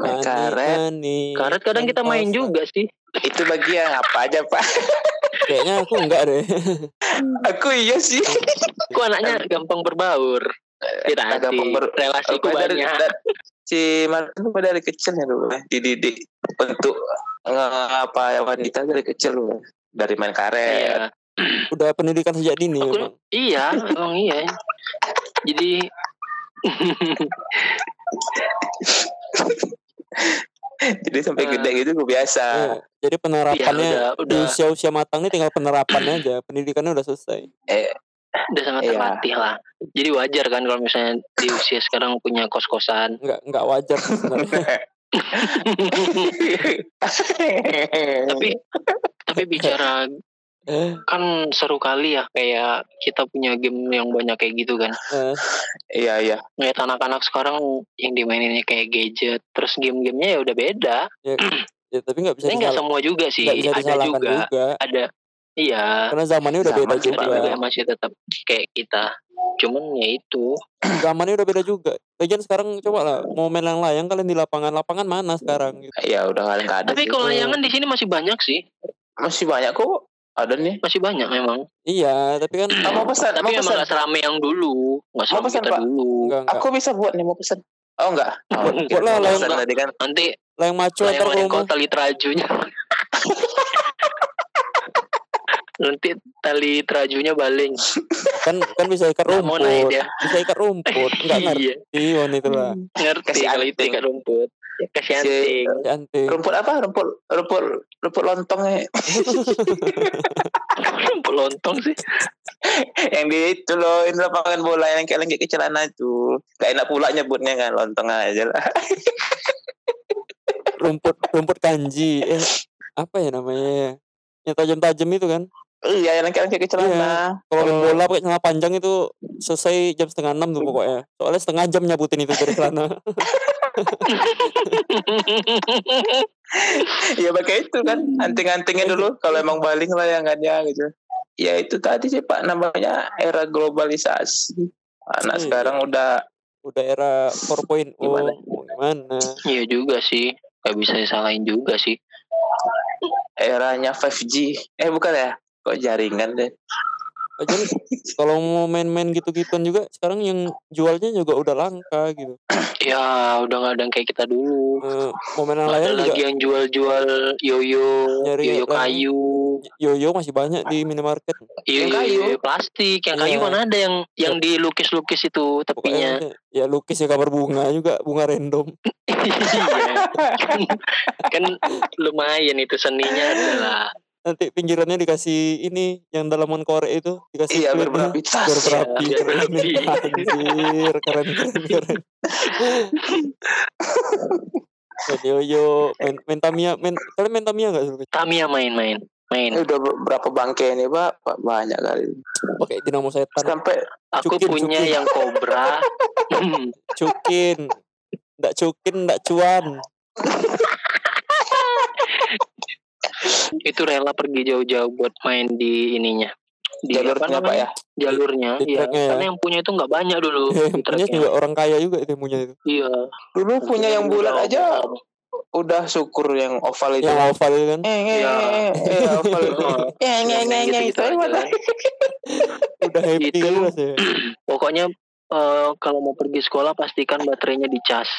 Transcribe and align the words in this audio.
Main 0.00 0.18
karet. 0.24 0.78
Karet 1.36 1.60
kadang 1.60 1.84
kita 1.84 2.00
main 2.00 2.32
juga 2.32 2.64
sih. 2.64 2.88
Itu 3.20 3.44
bagi 3.44 3.76
yang 3.76 3.92
apa 3.92 4.24
aja 4.24 4.40
pak? 4.48 4.64
Kayaknya 5.44 5.72
aku 5.80 5.92
enggak 5.96 6.20
deh 6.24 6.42
Aku 7.46 7.68
iya 7.70 7.96
sih. 7.96 8.20
Aku 8.88 8.98
anaknya 9.00 9.40
gampang 9.46 9.80
berbaur. 9.80 10.42
Tidak 11.04 11.22
Agak 11.22 11.48
hati. 11.48 11.56
pember- 11.56 11.92
Relasiku 11.92 12.36
Aku 12.42 12.48
dari, 12.52 12.76
banyak. 12.76 12.92
da- 12.98 13.16
si 13.64 14.04
Martin 14.04 14.44
dari 14.52 14.78
kecil 14.78 15.14
ya 15.14 15.24
dulu 15.24 15.48
dididik 15.66 16.20
untuk 16.60 16.94
apa 17.44 18.38
wanita 18.38 18.82
dari 18.82 19.00
kecil 19.00 19.34
loh 19.34 19.58
dari 19.88 20.14
main 20.14 20.30
karet 20.30 21.08
Iya. 21.08 21.10
udah 21.72 21.88
pendidikan 21.92 22.32
sejak 22.32 22.54
dini 22.54 22.76
Aku- 22.76 22.92
memang 22.92 23.12
Iya, 23.30 23.64
emang 23.88 24.14
iya. 24.14 24.36
Jadi 25.42 25.70
jadi 31.00 31.18
sampai 31.20 31.44
Eh. 31.44 31.48
gede 31.54 31.68
gitu 31.74 31.90
gue 31.92 32.06
biasa 32.06 32.44
Iya, 32.44 32.74
jadi 33.00 33.16
penerapannya 33.16 33.86
Iya, 33.86 34.12
udah- 34.12 34.22
di 34.22 34.34
udah. 34.34 34.44
usia 34.44 34.64
usia 34.68 34.88
matang 34.88 35.20
ini 35.20 35.30
tinggal 35.30 35.50
penerapannya 35.50 36.12
aja 36.18 36.34
pendidikannya 36.42 36.92
udah 36.92 37.02
selesai 37.02 37.46
udah 38.50 38.62
sangat 38.62 38.82
Iya. 38.82 38.90
terlatih 38.90 39.34
lah. 39.34 39.54
Jadi 39.90 40.08
wajar 40.10 40.44
kan 40.48 40.60
kalau 40.60 40.78
misalnya 40.78 41.12
di 41.32 41.46
usia 41.48 41.78
sekarang 41.78 42.18
punya 42.18 42.48
kos-kosan. 42.48 43.16
nggak 43.16 43.38
nggak 43.44 43.64
wajar 43.64 43.96
sebenarnya 43.96 44.84
tapi 48.26 48.48
tapi 49.24 49.42
bicara 49.46 50.04
Eh, 50.04 50.08
kan 51.04 51.52
seru 51.52 51.76
kali 51.76 52.16
ya 52.16 52.24
kayak 52.32 52.88
kita 53.04 53.28
punya 53.28 53.52
game 53.60 53.92
yang 53.92 54.08
banyak 54.08 54.36
kayak 54.40 54.54
gitu 54.56 54.80
kan. 54.80 54.92
eh, 55.12 55.36
iya 55.92 56.14
iya. 56.24 56.38
Ngeliat 56.56 56.78
anak-anak 56.80 57.20
sekarang 57.24 57.84
yang 58.00 58.12
dimaininnya 58.16 58.64
kayak 58.64 58.88
gadget, 58.88 59.40
terus 59.52 59.76
game-gamenya 59.76 60.36
ya 60.36 60.38
udah 60.40 60.54
beda. 60.56 60.98
ya, 61.20 61.34
ya 61.92 62.00
tapi 62.00 62.18
nggak 62.24 62.36
bisa 62.40 62.48
nggak 62.48 62.76
semua 62.76 62.98
juga 63.04 63.28
sih, 63.28 63.44
ada 63.44 63.60
juga, 64.00 64.32
juga. 64.48 64.66
ada. 64.80 65.04
Iya, 65.54 66.10
karena 66.10 66.26
zamannya 66.26 66.60
udah 66.66 66.74
beda 66.74 66.94
Zaman 66.98 67.04
juga. 67.06 67.22
ada 67.22 67.36
juga 67.38 67.48
yang 67.54 67.62
masih 67.62 67.82
tetap 67.86 68.10
kayak 68.42 68.66
kita. 68.74 69.04
Cuman 69.62 69.94
ya 70.02 70.08
itu, 70.18 70.58
zamannya 71.06 71.38
udah 71.38 71.46
beda 71.46 71.62
juga. 71.62 71.94
Lagian 72.18 72.42
sekarang 72.42 72.82
coba 72.82 72.98
lah 73.06 73.18
mau 73.38 73.46
main 73.46 73.62
layang-layang 73.62 74.10
kalian 74.10 74.26
di 74.26 74.34
lapangan 74.34 74.74
lapangan 74.74 75.06
mana 75.06 75.38
sekarang? 75.38 75.78
Gitu 75.78 75.94
ya 76.10 76.26
udah 76.26 76.42
kalian 76.42 76.66
nggak 76.66 76.80
ada 76.82 76.90
tapi 76.90 77.06
kalau 77.06 77.30
layangan 77.30 77.62
di 77.62 77.70
sini 77.70 77.86
masih 77.86 78.10
banyak 78.10 78.38
sih, 78.42 78.66
masih 79.14 79.46
banyak 79.46 79.70
kok 79.70 80.10
ada 80.34 80.54
nih? 80.54 80.74
Masih 80.78 80.98
banyak 80.98 81.28
memang. 81.28 81.58
iya 81.84 82.36
tapi 82.36 82.54
kan 82.56 82.68
mau 82.90 83.04
pesan? 83.04 83.30
Tapi 83.32 83.44
mau 83.44 83.50
memang 83.52 83.62
pesan? 83.62 83.76
nggak 83.76 83.88
serame 83.88 84.18
yang 84.18 84.36
dulu, 84.36 84.98
nggak 85.10 85.26
serame 85.26 85.44
pesan, 85.44 85.60
kita 85.60 85.70
Pak? 85.70 85.80
dulu. 85.80 86.10
enggak 86.24 86.40
enggak 86.42 86.54
aku 86.54 86.66
bisa 86.70 86.90
buat 86.90 87.12
nih 87.12 87.24
mau 87.24 87.36
pesan? 87.36 87.58
Oh 87.94 88.08
enggak 88.10 88.30
oh, 88.50 88.62
Buat- 88.90 89.00
lah, 89.00 89.12
mau 89.12 89.22
layang- 89.22 89.38
pesan 89.38 89.50
tadi 89.56 89.74
kan. 89.74 89.88
Nanti 89.96 90.24
maco 90.56 91.02
ntar 91.02 91.06
layangan 91.06 91.20
kalau 91.20 91.34
yang 91.36 91.48
kau 91.48 91.56
mau 91.56 91.66
tali 91.66 91.86
terajunya. 91.86 92.46
Nanti 95.74 96.08
tali 96.38 96.86
terajunya 96.86 97.34
baling. 97.34 97.74
kan 98.40 98.56
kan 98.62 98.86
bisa 98.86 99.10
ikat 99.10 99.26
Nggak 99.26 99.42
mau 99.42 99.58
naik 99.58 99.66
rumput. 99.82 99.90
dia. 99.90 100.04
bisa 100.22 100.36
ikat 100.38 100.56
rumput. 100.56 101.10
Nggak 101.26 101.38
ngerti 101.44 101.64
Iya, 101.90 102.14
wanita 102.20 102.48
lah 102.48 102.72
ngerti 102.94 103.26
Kasih 103.26 103.44
kalau 103.44 103.64
itu 103.66 103.80
ikat 103.84 104.02
rumput. 104.02 104.48
Kasih 104.90 105.14
Si- 105.14 105.16
anting. 105.16 105.64
cantik 105.82 106.26
rumput 106.26 106.50
apa? 106.50 106.82
Rumput 106.82 107.06
rumput 107.24 107.62
rumput 108.00 108.22
lontongnya. 108.22 108.84
Rumput 111.04 111.32
lontong 111.32 111.76
sih. 111.80 111.94
yang 113.06 113.28
di 113.28 113.52
itu 113.52 113.72
loh 113.72 114.02
ini 114.02 114.16
lapangan 114.16 114.58
bola 114.58 114.88
yang 114.88 115.04
kayak 115.04 115.22
lagi 115.22 115.36
ke 115.36 115.46
celana 115.46 115.84
itu. 115.84 116.36
Gak 116.56 116.74
enak 116.74 116.84
pula 116.84 117.10
nyebutnya 117.10 117.54
kan 117.54 117.70
lontong 117.72 118.08
aja 118.08 118.42
lah. 118.46 118.64
Rumput 120.80 121.14
rumput 121.30 121.56
kanji. 121.58 122.20
Eh 122.20 122.42
apa 122.94 123.14
ya 123.18 123.28
namanya? 123.30 123.96
Yang 124.42 124.54
tajam-tajam 124.58 125.08
itu 125.08 125.26
kan? 125.26 125.42
Iya 125.84 126.18
yang 126.18 126.32
kayak 126.32 126.48
ke 126.50 126.64
celana 126.64 127.44
kalau 127.44 127.62
Oh. 127.68 127.76
bola 127.84 128.08
pakai 128.08 128.24
celana 128.24 128.40
panjang 128.40 128.72
itu 128.72 129.12
selesai 129.36 129.92
jam 129.94 130.08
setengah 130.08 130.32
enam 130.32 130.50
tuh 130.50 130.64
pokoknya. 130.64 131.04
Soalnya 131.14 131.38
setengah 131.38 131.64
jam 131.68 131.82
nyabutin 131.84 132.24
itu 132.24 132.32
dari 132.32 132.52
celana 132.52 132.88
Iya 137.18 137.30
pakai 137.34 137.66
itu 137.66 137.78
kan 137.82 137.98
anting-antingnya 138.22 138.86
dulu 138.94 139.18
kalau 139.18 139.42
emang 139.42 139.58
baling 139.58 139.90
layangannya 139.90 140.70
gitu. 140.70 140.86
Ya 141.34 141.58
itu 141.58 141.82
tadi 141.82 142.06
sih 142.06 142.22
Pak 142.22 142.46
namanya 142.46 143.10
era 143.18 143.42
globalisasi. 143.50 144.54
Anak 145.20 145.42
Iya. 145.42 145.44
sekarang 145.50 145.76
udah 145.82 146.22
udah 146.64 146.84
era 146.84 147.12
4.0 147.28 147.98
Gimana? 147.98 148.32
gimana 148.38 149.18
Iya 149.44 149.62
juga 149.66 149.98
sih. 150.00 150.32
Gak 150.64 150.76
bisa 150.78 150.94
disalahin 150.96 151.44
juga 151.44 151.76
sih. 151.76 151.98
eranya 153.34 153.90
5G. 153.90 154.54
Eh 154.78 154.88
bukan 154.94 155.10
ya? 155.10 155.34
Kok 155.66 155.76
jaringan 155.82 156.38
deh. 156.38 156.54
Lagian 157.34 157.66
kalau 158.14 158.38
mau 158.38 158.66
main-main 158.66 159.10
gitu-gituan 159.10 159.62
juga 159.62 159.90
sekarang 159.90 160.22
yang 160.22 160.38
jualnya 160.70 161.10
juga 161.10 161.34
udah 161.34 161.54
langka 161.56 162.14
gitu 162.14 162.38
Ya 162.78 163.00
udah 163.40 163.56
gak 163.58 163.72
ada 163.74 163.82
yang 163.82 163.90
kayak 163.90 164.08
kita 164.12 164.24
dulu. 164.28 164.78
Eh, 164.84 165.10
mau 165.34 165.42
main 165.42 165.56
Nggak 165.56 165.72
ada 165.72 165.88
juga 165.88 166.02
lagi 166.04 166.20
yang 166.20 166.36
jual-jual 166.36 167.06
yoyo, 167.40 167.88
Nyari 168.22 168.44
yoyo 168.44 168.64
kayu, 168.68 169.22
yoyo 169.80 170.08
masih 170.12 170.30
banyak 170.30 170.62
di 170.68 170.84
minimarket 170.84 171.32
yoyo, 171.64 171.80
Yang 171.80 171.90
kayu. 171.90 172.18
yoyo 172.20 172.38
plastik. 172.38 173.00
Yang 173.02 173.18
kayu 173.18 173.32
Iya. 173.34 173.42
mana 173.42 173.58
ada 173.64 173.76
yang 173.78 173.94
yang 174.14 174.34
dilukis-lukis 174.36 175.24
itu 175.24 175.46
tepinya. 175.64 176.20
pokoknya 176.20 176.36
ya 176.52 176.64
lukis 176.68 177.00
ya 177.00 177.08
kabar 177.08 177.28
bunga 177.28 177.66
juga 177.72 177.98
bunga 178.04 178.28
random 178.28 178.66
Iya. 179.24 179.94
kan 181.24 181.44
lumayan 181.96 182.58
itu 182.58 182.76
seninya 182.76 183.24
adalah 183.26 183.90
nanti 184.24 184.48
pinggirannya 184.48 184.96
dikasih 184.96 185.60
ini 185.62 186.00
yang 186.08 186.26
dalaman 186.26 186.62
korek 186.62 186.90
itu 186.94 187.20
dikasih 187.30 187.54
Iya, 187.60 187.70
klipnya. 187.70 188.08
berberapi 188.08 188.20
tas. 188.20 188.42
biar 188.42 188.58
berapi 188.64 189.04
biar 189.04 189.14
keren 189.14 189.36
berapi. 189.36 189.68
anjir 189.68 190.94
keren 190.98 191.26
keren 191.28 191.62
keren 191.62 191.98
main 195.04 195.20
yoyo 195.22 195.92
main 195.94 196.14
main 196.24 196.40
Tamiya 196.40 196.70
main 196.74 196.94
kalian 197.12 197.30
main 197.30 197.44
Tamiya 197.44 197.66
nggak 197.70 197.84
sih 197.84 197.92
Tamiya 198.08 198.46
main-main. 198.46 198.98
Main. 199.26 199.50
Ini 199.50 199.60
udah 199.60 199.76
berapa 200.04 200.28
bangke 200.30 200.70
ini, 200.70 200.84
Pak? 200.84 201.20
Pak, 201.20 201.36
Banyak 201.40 201.76
kali. 201.76 202.06
pakai 202.60 202.76
dinamo 202.80 203.08
setan 203.08 203.40
Sampai 203.40 203.76
Aku 204.12 204.36
Cukin, 204.36 204.46
punya 204.46 204.78
cukin. 204.78 204.94
yang 204.94 205.04
Cobra. 205.04 205.80
Hmm. 206.30 206.70
cukin 207.00 207.58
ndak 208.36 208.52
cukin 208.54 208.94
ndak 209.04 209.18
cuan 209.22 209.64
itu 213.60 213.82
rela 213.82 214.12
pergi 214.12 214.40
jauh-jauh 214.46 214.90
buat 214.92 215.14
main 215.22 215.46
di 215.50 215.96
ininya. 215.96 216.30
Di 216.84 216.98
apa 216.98 217.06
jalurnya, 217.06 217.28
namanya? 217.40 217.56
ya. 217.56 217.68
Jalurnya, 217.96 218.50
Di 218.58 218.66
iya. 218.74 218.84
ya. 218.88 219.06
Karena 219.14 219.24
yang 219.30 219.38
punya 219.38 219.58
itu 219.60 219.70
nggak 219.70 219.88
banyak 219.88 220.18
dulu. 220.18 220.44
di 220.52 220.58
punya 220.58 220.82
tracknya. 220.82 221.06
juga 221.08 221.28
orang 221.30 221.52
kaya 221.54 221.76
juga 221.78 221.96
itu 222.02 222.10
yang 222.12 222.22
punya 222.22 222.38
itu 222.42 222.54
Iya. 222.66 222.90
Dulu 223.32 223.52
punya 223.62 223.88
yang 223.88 224.04
bulat 224.08 224.36
aja 224.42 224.82
udah 225.50 225.86
syukur 225.86 226.30
yang 226.34 226.58
oval 226.60 226.94
itu. 226.94 227.06
yang 227.06 227.30
oval 227.30 227.52
kan 227.54 227.80
Eh, 227.82 227.90
eh, 227.90 228.02
Iya. 228.18 228.32
eh, 228.34 228.70
eh, 228.74 229.18
oval 229.18 229.42
itu. 229.44 229.64
Oh. 229.70 229.86
Eh, 230.02 230.18
eh, 230.26 230.42
eh, 230.42 230.62
eh, 230.66 230.82
itu 230.90 231.00
udah 232.84 233.02
happy 233.02 233.28
Itu- 233.30 233.38
gitu 233.38 233.86
Pokoknya 234.50 234.90
eh, 235.30 235.68
kalau 235.78 236.00
mau 236.00 236.14
pergi 236.14 236.42
sekolah 236.42 236.74
pastikan 236.74 237.22
baterainya 237.22 237.66
dicas. 237.66 238.10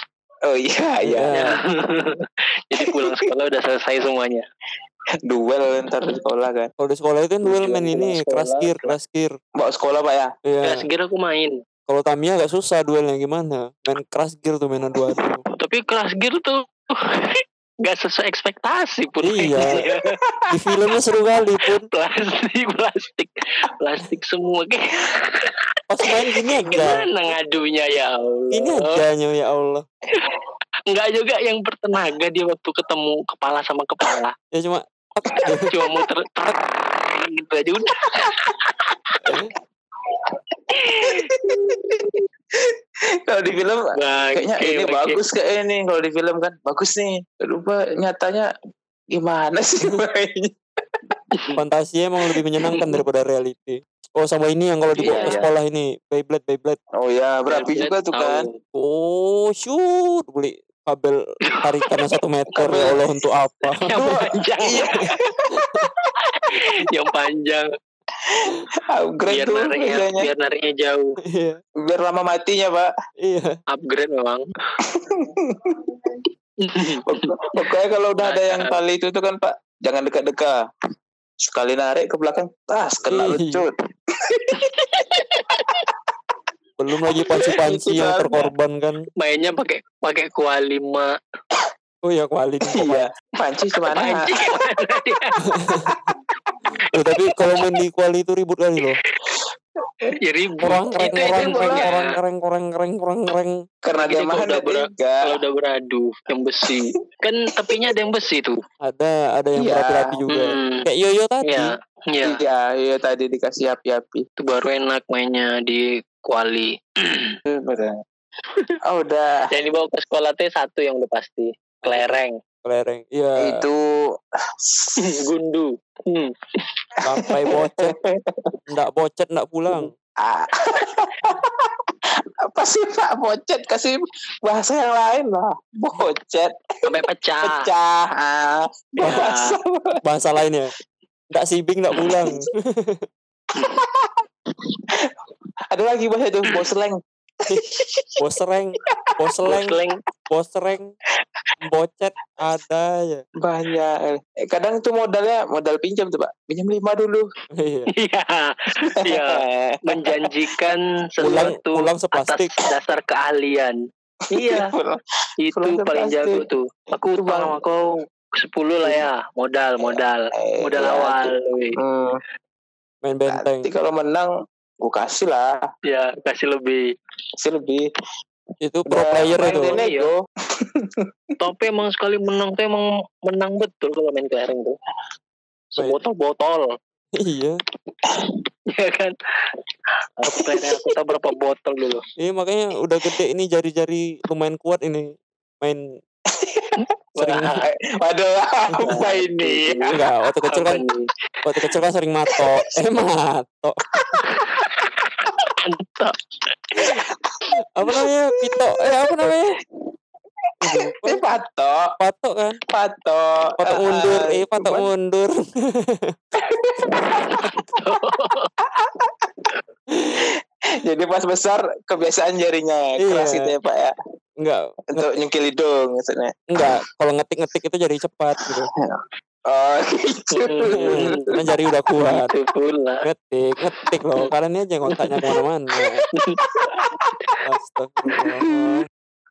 Oh 0.43 0.53
iya, 0.53 0.99
iya. 1.01 1.23
Iya. 1.31 1.49
Jadi 2.69 2.83
pulang 2.91 3.15
sekolah 3.15 3.43
udah 3.47 3.61
selesai 3.61 4.03
semuanya. 4.03 4.43
Duel 5.29 5.85
ntar 5.85 6.01
di 6.01 6.13
sekolah 6.13 6.49
kan. 6.49 6.69
kalau 6.73 6.87
di 6.87 6.97
sekolah 6.97 7.19
itu 7.21 7.29
kan 7.31 7.41
duel 7.41 7.65
main 7.67 7.85
ini 7.85 8.21
keras 8.21 8.51
gear 8.57 8.75
keras 8.75 9.05
gear 9.07 9.37
Bawa 9.51 9.69
sekolah, 9.69 10.01
Pak 10.01 10.13
ya. 10.13 10.27
Iya. 10.41 10.61
Ya, 10.63 10.73
segera 10.75 11.05
aku 11.05 11.15
main. 11.15 11.61
kalau 11.83 12.01
Tamiya 12.01 12.35
agak 12.35 12.49
susah 12.49 12.81
duelnya 12.81 13.13
gimana 13.15 13.69
main 13.81 14.01
keras 14.05 14.33
gear 14.35 14.57
tuh 14.57 14.65
mainan 14.65 14.89
dua 14.89 15.13
tuh 15.13 15.21
Tapi 15.55 15.81
kelas 15.81 16.13
gear 16.13 16.33
tuh 16.39 16.65
nggak 17.75 17.97
sesuai 17.99 18.25
ekspektasi 18.25 19.11
pun. 19.11 19.27
Iya. 19.27 19.59
di 20.51 20.57
filmnya 20.57 20.97
seru 20.97 21.21
kali 21.21 21.53
pun 21.53 21.81
plastik, 21.85 22.65
plastik, 22.71 23.29
plastik 23.75 24.21
semua. 24.23 24.63
Kayak 24.63 24.95
pas 25.85 25.99
main 26.01 26.27
gini 26.31 26.51
aja 26.55 26.65
Gimana 26.65 27.19
ngadunya 27.21 27.85
ya 27.85 28.05
Allah? 28.15 28.49
ini 28.49 28.69
adanya 28.73 29.27
ya 29.35 29.47
Allah 29.51 29.83
Enggak 30.81 31.07
juga 31.13 31.35
yang 31.37 31.61
bertenaga 31.61 32.25
dia 32.27 32.41
waktu 32.43 32.69
ketemu 32.71 33.21
kepala 33.23 33.59
sama 33.61 33.85
kepala. 33.85 34.33
ya 34.49 34.59
cuma 34.59 34.81
Cuma 35.71 35.87
muter 35.89 36.19
gitu 37.25 37.53
aja 37.53 37.71
udah. 37.71 37.95
Kalau 43.25 43.41
di 43.43 43.51
film 43.51 43.79
kayaknya 43.95 44.55
Bangke, 44.55 44.65
ini 44.65 44.83
bangke. 44.85 44.95
bagus 45.11 45.27
kayak 45.29 45.65
ini 45.65 45.77
kalau 45.83 45.99
di 45.99 46.11
film 46.11 46.35
kan 46.39 46.53
bagus 46.61 46.91
nih. 46.95 47.15
Lupa 47.41 47.75
nyatanya 47.91 48.55
gimana 49.05 49.59
sih 49.61 49.87
mainnya? 49.89 50.53
fantasi 51.51 52.03
emang 52.03 52.23
lebih 52.27 52.43
menyenangkan 52.43 52.87
daripada 52.87 53.19
reality 53.21 53.83
oh 54.11 54.23
sama 54.23 54.47
ini 54.47 54.71
yang 54.71 54.79
kalau 54.79 54.91
dibawa 54.91 55.11
Iya, 55.13 55.23
ke 55.23 55.27
iya. 55.27 55.35
sekolah 55.35 55.63
ini 55.65 55.85
Beyblade 56.05 56.45
Beyblade 56.45 56.81
Oh 56.93 57.07
ya, 57.07 57.39
berapi 57.39 57.73
juga 57.75 57.99
tuh 57.99 58.11
Tahu. 58.11 58.19
kan. 58.21 58.43
oh 58.71 59.51
shoot 59.51 60.23
beli 60.27 60.59
kabel 60.85 61.25
tarikannya 61.41 62.07
satu 62.07 62.27
meter 62.29 62.67
ya 62.69 62.85
Allah 62.93 63.07
untuk 63.09 63.33
apa 63.33 63.69
Yang 63.91 64.01
panjang. 64.05 64.61
Iya. 66.45 66.85
yang 66.93 67.07
panjang. 67.09 67.67
Upgrade 68.87 69.35
Biar 69.35 69.47
tuh 69.49 69.55
nariknya, 69.57 69.97
biasanya. 69.97 70.21
biar 70.23 70.37
nariknya 70.37 70.71
jauh. 70.77 71.13
iya 71.19 71.53
Biar 71.73 71.99
lama 71.99 72.21
matinya, 72.23 72.67
Pak. 72.71 72.91
iya 73.17 73.59
Upgrade 73.65 74.13
memang. 74.13 74.39
Pokoknya 77.51 77.87
kalau 77.89 78.09
udah 78.13 78.27
ada 78.31 78.43
yang 78.45 78.61
tali 78.69 78.95
itu 78.95 79.09
tuh 79.09 79.19
kan, 79.19 79.35
Pak, 79.35 79.53
jangan 79.81 80.05
dekat-dekat. 80.05 80.65
Sekali 81.35 81.75
narik 81.75 82.07
ke 82.07 82.15
belakang, 82.15 82.47
tas 82.63 82.95
kena 82.97 83.35
Iya. 83.35 83.73
Belum 86.75 87.01
lagi 87.01 87.23
panci-panci 87.23 87.89
Itu 87.89 87.97
yang 87.97 88.19
terkorban 88.19 88.71
kan 88.77 88.95
Mainnya 89.13 89.51
pakai 89.51 89.79
pakai 89.95 90.27
kuali 90.27 90.75
lima. 90.75 91.15
oh 91.99 92.11
ya 92.11 92.25
kualin 92.25 92.59
Iya. 92.85 93.09
Panci 93.29 93.65
ke 93.67 93.79
mana? 93.79 93.97
Panci? 93.97 94.33
Eh, 96.91 97.01
tapi 97.01 97.23
kalau 97.33 97.55
main 97.57 97.73
di 97.73 97.87
kuali 97.89 98.21
itu 98.21 98.31
ribut 98.33 98.57
kali 98.57 98.79
loh 98.81 98.97
Ya 100.19 100.31
ribut. 100.31 100.55
itu 100.55 100.61
kurang 100.61 100.87
kereng 100.91 101.51
makanya. 101.51 101.83
kurang 101.83 102.07
kereng 102.11 102.37
kurang 102.37 102.65
kereng 102.69 102.93
kurang 102.95 103.19
kereng 103.25 103.51
Karena 103.79 104.03
dia 104.05 104.21
mahal 104.21 104.43
udah 104.45 104.61
tiga. 104.61 105.15
Kalau 105.21 105.35
udah 105.37 105.51
beradu 105.53 106.03
yang 106.25 106.39
besi. 106.41 106.81
Kan 107.17 107.35
tepinya 107.47 107.87
ada 107.89 107.99
yang 108.01 108.11
besi 108.11 108.37
tuh. 108.39 108.59
ada 108.77 109.11
ada 109.35 109.49
yang 109.49 109.63
Iya. 109.63 109.71
berapi-api 109.73 110.15
juga 110.17 110.41
Hmm. 110.41 110.75
kayak 110.83 110.97
yoyo 110.97 111.23
tadi. 111.25 111.47
Iya. 111.49 111.67
Iya, 112.05 112.59
iya 112.75 112.95
tadi 112.97 113.23
dikasih 113.27 113.65
api-api. 113.71 114.19
Itu 114.27 114.41
baru 114.41 114.67
enak 114.69 115.07
mainnya 115.07 115.59
di 115.59 115.99
kuali. 116.25 116.73
Oh, 118.89 119.05
udah. 119.05 119.45
Yang 119.53 119.63
dibawa 119.69 119.85
ke 119.87 119.99
sekolah 120.01 120.31
teh 120.33 120.49
satu 120.49 120.81
yang 120.81 120.97
udah 120.97 121.07
pasti. 121.07 121.53
Kelereng. 121.79 122.41
kelereng 122.65 123.05
iya 123.13 123.53
Itu 123.53 123.77
Gundu. 125.29 125.77
Hmm. 126.01 126.33
sampai 126.97 127.45
bocet 127.45 127.93
ndak 128.73 128.89
bocet 128.89 129.29
ndak 129.29 129.45
pulang 129.47 129.93
Ah. 130.17 130.49
apa 132.45 132.61
sih 132.63 132.81
Pak 132.89 133.19
Bocet 133.19 133.67
kasih 133.67 133.99
bahasa 134.39 134.79
yang 134.79 134.93
lain 134.95 135.25
lah. 135.29 135.53
Bocet, 135.75 136.55
Sampai 136.79 137.03
pecah. 137.03 137.43
pecah. 137.61 138.03
Ah. 138.09 138.63
Ya. 138.95 139.03
Bahasa. 139.03 139.55
bahasa 140.01 140.29
lainnya 140.31 140.71
ndak 141.29 141.45
sibing 141.45 141.85
ndak 141.85 141.93
pulang 141.93 142.33
Ada 145.75 145.83
lagi 145.83 146.07
bahasa 146.07 146.31
itu 146.31 146.39
bosleng. 146.55 146.95
bosereng 148.23 148.71
boseleng 149.19 149.67
Bosleng. 149.67 149.91
bosereng 150.31 150.83
bocet 151.67 152.15
ada 152.39 153.03
ya 153.03 153.21
Banyak. 153.35 154.23
Eh, 154.39 154.47
kadang 154.47 154.79
itu 154.79 154.95
modalnya 154.95 155.43
modal 155.43 155.75
pinjam 155.83 156.07
tuh 156.07 156.23
Pak. 156.23 156.31
Pinjam 156.47 156.71
lima 156.71 156.95
dulu. 156.95 157.27
iya 157.59 157.83
Iya. 157.91 158.23
Iya. 159.03 159.27
Menjanjikan 159.83 161.11
pulang 161.11 161.59
sesuatu 161.59 161.71
pulang 161.75 161.97
atas 161.99 162.03
seplastik 162.07 162.49
dasar 162.71 162.99
keahlian. 163.03 163.91
Iya. 164.31 164.71
Itu 165.35 165.59
Pulang 165.59 165.83
paling 165.83 166.07
jago 166.07 166.47
tuh. 166.47 166.65
Aku 166.87 167.19
utang 167.19 167.35
sama 167.51 167.59
kau 167.59 167.99
sepuluh 168.31 168.79
lah 168.79 168.91
ya. 168.95 169.13
Modal, 169.35 169.75
modal. 169.75 170.31
Eh, 170.31 170.63
Modal 170.63 170.83
iya, 170.87 170.91
awal. 170.95 171.27
Hmm, 171.75 172.11
main 173.03 173.15
benteng 173.19 173.59
nanti 173.59 173.69
kalau 173.75 173.91
menang 173.91 174.47
gue 174.75 174.91
kasih 174.91 175.27
lah. 175.27 175.59
Ya, 175.81 176.11
kasih 176.21 176.51
lebih. 176.51 176.99
Kasih 177.35 177.57
lebih. 177.57 177.89
itu 178.61 178.77
pro 178.85 179.01
Udah 179.01 179.09
player 179.09 179.39
itu 179.49 179.69
nego. 179.73 180.29
Tapi 181.33 181.63
emang 181.73 181.89
sekali 181.89 182.21
menang 182.21 182.53
tuh 182.53 182.69
emang 182.69 183.01
menang 183.25 183.57
betul 183.57 183.89
kalau 183.89 184.13
main 184.13 184.29
kelereng 184.29 184.61
tuh. 184.61 184.77
Sebotol-botol. 185.73 186.77
iya 187.15 187.57
Ya 188.77 188.89
kan? 188.93 189.17
Aku 190.21 190.45
kelereng 190.45 190.77
aku 190.77 190.87
tahu 190.93 191.05
berapa 191.09 191.29
botol 191.33 191.73
dulu. 191.73 191.99
iya 192.21 192.31
makanya 192.37 192.77
udah 192.77 192.97
gede 193.01 193.33
ini 193.33 193.49
jari-jari 193.49 194.21
lumayan 194.29 194.61
kuat 194.61 194.85
ini 194.85 195.17
main 195.57 195.97
sering 197.17 197.39
Waduh, 197.95 198.35
apa 198.75 199.09
ini? 199.15 199.71
enggak 199.73 200.15
waktu 200.21 200.39
kecil 200.51 200.63
kan 200.67 200.81
waktu 201.47 201.59
kecil 201.63 201.79
kan 201.79 201.91
sering 201.95 202.11
matok 202.11 202.61
eh 202.75 202.91
matok 202.91 203.75
Mantap. 205.65 206.13
apa 207.73 207.89
namanya 207.89 208.23
pito 208.37 208.69
eh 208.79 208.93
apa 208.95 209.13
namanya. 209.15 209.49
Eh, 210.65 211.17
patok, 211.19 211.89
patok 211.99 212.33
kan 212.33 212.53
patok. 212.65 213.49
patok 213.53 213.77
mundur 213.77 214.21
eh 214.29 214.45
patok 214.45 214.71
cuman 214.71 214.81
mundur 214.87 215.29
Jadi 220.81 221.03
pas 221.05 221.23
besar 221.23 221.59
kebiasaan 221.85 222.35
jarinya 222.35 222.97
Iya. 222.97 223.05
keras 223.07 223.31
gitu 223.31 223.45
ya 223.47 223.59
Pak 223.59 223.75
ya. 223.75 223.91
enggak 224.35 224.61
Untuk 224.85 225.11
nyengkil 225.15 225.43
hidung 225.47 225.87
maksudnya. 225.93 226.29
enggak 226.45 226.79
kalau 226.95 227.11
ngetik-ngetik 227.13 227.63
itu 227.63 227.77
jadi 227.79 227.95
cepat 227.97 228.35
gitu 228.43 228.61
Oh 229.45 229.77
gitu. 229.93 230.41
Hmm. 230.41 231.21
karena 231.21 231.41
jari 231.45 231.63
udah 231.65 231.83
kuat 231.83 232.27
Itu 232.27 232.41
pula. 232.49 232.95
ngetik 232.99 233.53
ngetik 233.53 234.01
loh 234.01 234.25
karena 234.25 234.47
ini 234.49 234.59
aja 234.63 234.75
kontaknya 234.77 235.17
ke 235.17 235.27
mana-mana 235.27 235.69
astagfirullah 237.47 238.85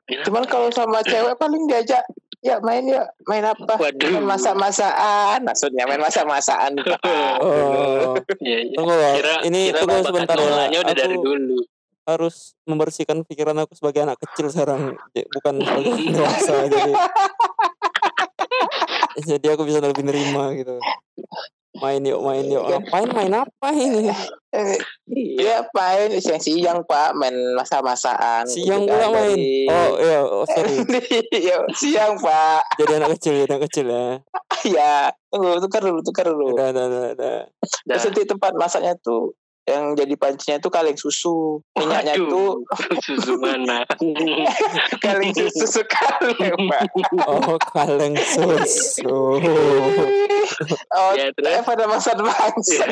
Cuman 0.04 0.44
kalau 0.44 0.68
sama 0.68 1.00
cewek 1.00 1.32
paling 1.34 1.64
diajak 1.64 2.04
ya 2.38 2.60
main 2.60 2.84
yuk 2.84 3.02
main 3.24 3.40
apa 3.42 3.74
Waduh. 3.74 4.04
main 4.12 4.26
masak-masakan 4.28 5.40
maksudnya 5.42 5.82
main 5.82 5.96
masak-masakan 5.98 6.76
Oh, 7.40 8.12
Iya, 8.38 8.58
iya. 8.62 8.76
tunggu 8.76 8.92
loh. 8.92 9.12
Kira, 9.16 9.34
Ini 9.42 9.60
kira 9.66 9.80
tunggu 9.80 9.98
sebentar 10.04 10.36
ya. 10.36 10.44
ngolahnya 10.44 10.78
udah 10.78 10.94
dari 10.94 11.16
dulu. 11.16 11.56
harus 12.04 12.36
membersihkan 12.62 13.24
pikiran 13.24 13.56
aku 13.58 13.72
sebagai 13.72 14.04
anak 14.04 14.20
kecil 14.20 14.46
sekarang, 14.46 14.92
Ya, 15.10 15.24
bukan 15.26 15.54
sebagai 15.56 15.92
dewasa. 16.06 16.54
Jadi, 16.68 16.92
jadi 19.30 19.46
aku 19.52 19.62
bisa 19.62 19.78
lebih 19.78 20.02
nerima 20.02 20.50
gitu. 20.52 20.78
Main 21.74 22.06
yuk, 22.06 22.22
main 22.22 22.46
yuk. 22.46 22.62
Ngapain 22.64 23.10
main 23.10 23.32
apa 23.34 23.68
ini? 23.70 24.06
Eh, 24.54 24.78
Iya. 25.10 25.34
Iya 25.36 25.56
main 25.70 26.10
siang-siang 26.16 26.80
pak 26.82 27.12
main 27.12 27.34
masak-masakan 27.52 28.46
Siang 28.46 28.82
gitu 28.82 28.88
pula 28.88 29.04
kan, 29.04 29.10
main. 29.12 29.36
dari- 29.36 29.68
Oh 29.68 29.90
iya, 29.98 30.20
oh, 30.22 30.46
sorry. 30.46 30.76
Iya, 31.34 31.56
siang 31.72 32.14
pak 32.16 32.62
Jadi 32.78 32.92
anak 32.94 33.18
kecil, 33.18 33.32
jadi 33.36 33.50
anak 33.50 33.62
kecil 33.68 33.86
ya. 33.86 34.06
ya 34.64 34.94
tunggu 35.28 35.58
tukar 35.60 35.82
dulu 35.82 36.00
tukar 36.00 36.24
dulu 36.24 36.54
Udah, 36.54 36.70
udah, 36.70 36.84
udah, 36.86 37.00
udah. 37.12 37.36
Dah. 37.84 37.98
terus 37.98 38.06
di 38.12 38.24
tempat 38.24 38.54
masaknya 38.54 38.94
tuh 38.96 39.34
yang 39.64 39.96
jadi 39.96 40.12
pancinya 40.14 40.56
tuh 40.58 40.68
kaleng 40.68 40.92
susu 40.94 41.56
minyaknya 41.72 42.20
tuh 42.20 42.60
Waduh, 42.60 43.00
susu 43.06 43.32
mana? 43.38 43.80
kaleng 45.04 45.32
susu 45.32 45.80
kaleng 45.84 46.36
pak 46.68 46.84
Oh, 47.24 47.56
kaleng 47.70 48.12
susu. 48.18 49.08
oh 50.90 51.10
Ya, 51.14 51.32
terus? 51.32 51.48
ya, 51.50 51.60
pada 51.62 51.84
masa 51.86 52.12
Iya. 52.12 52.20
bangsa 52.20 52.84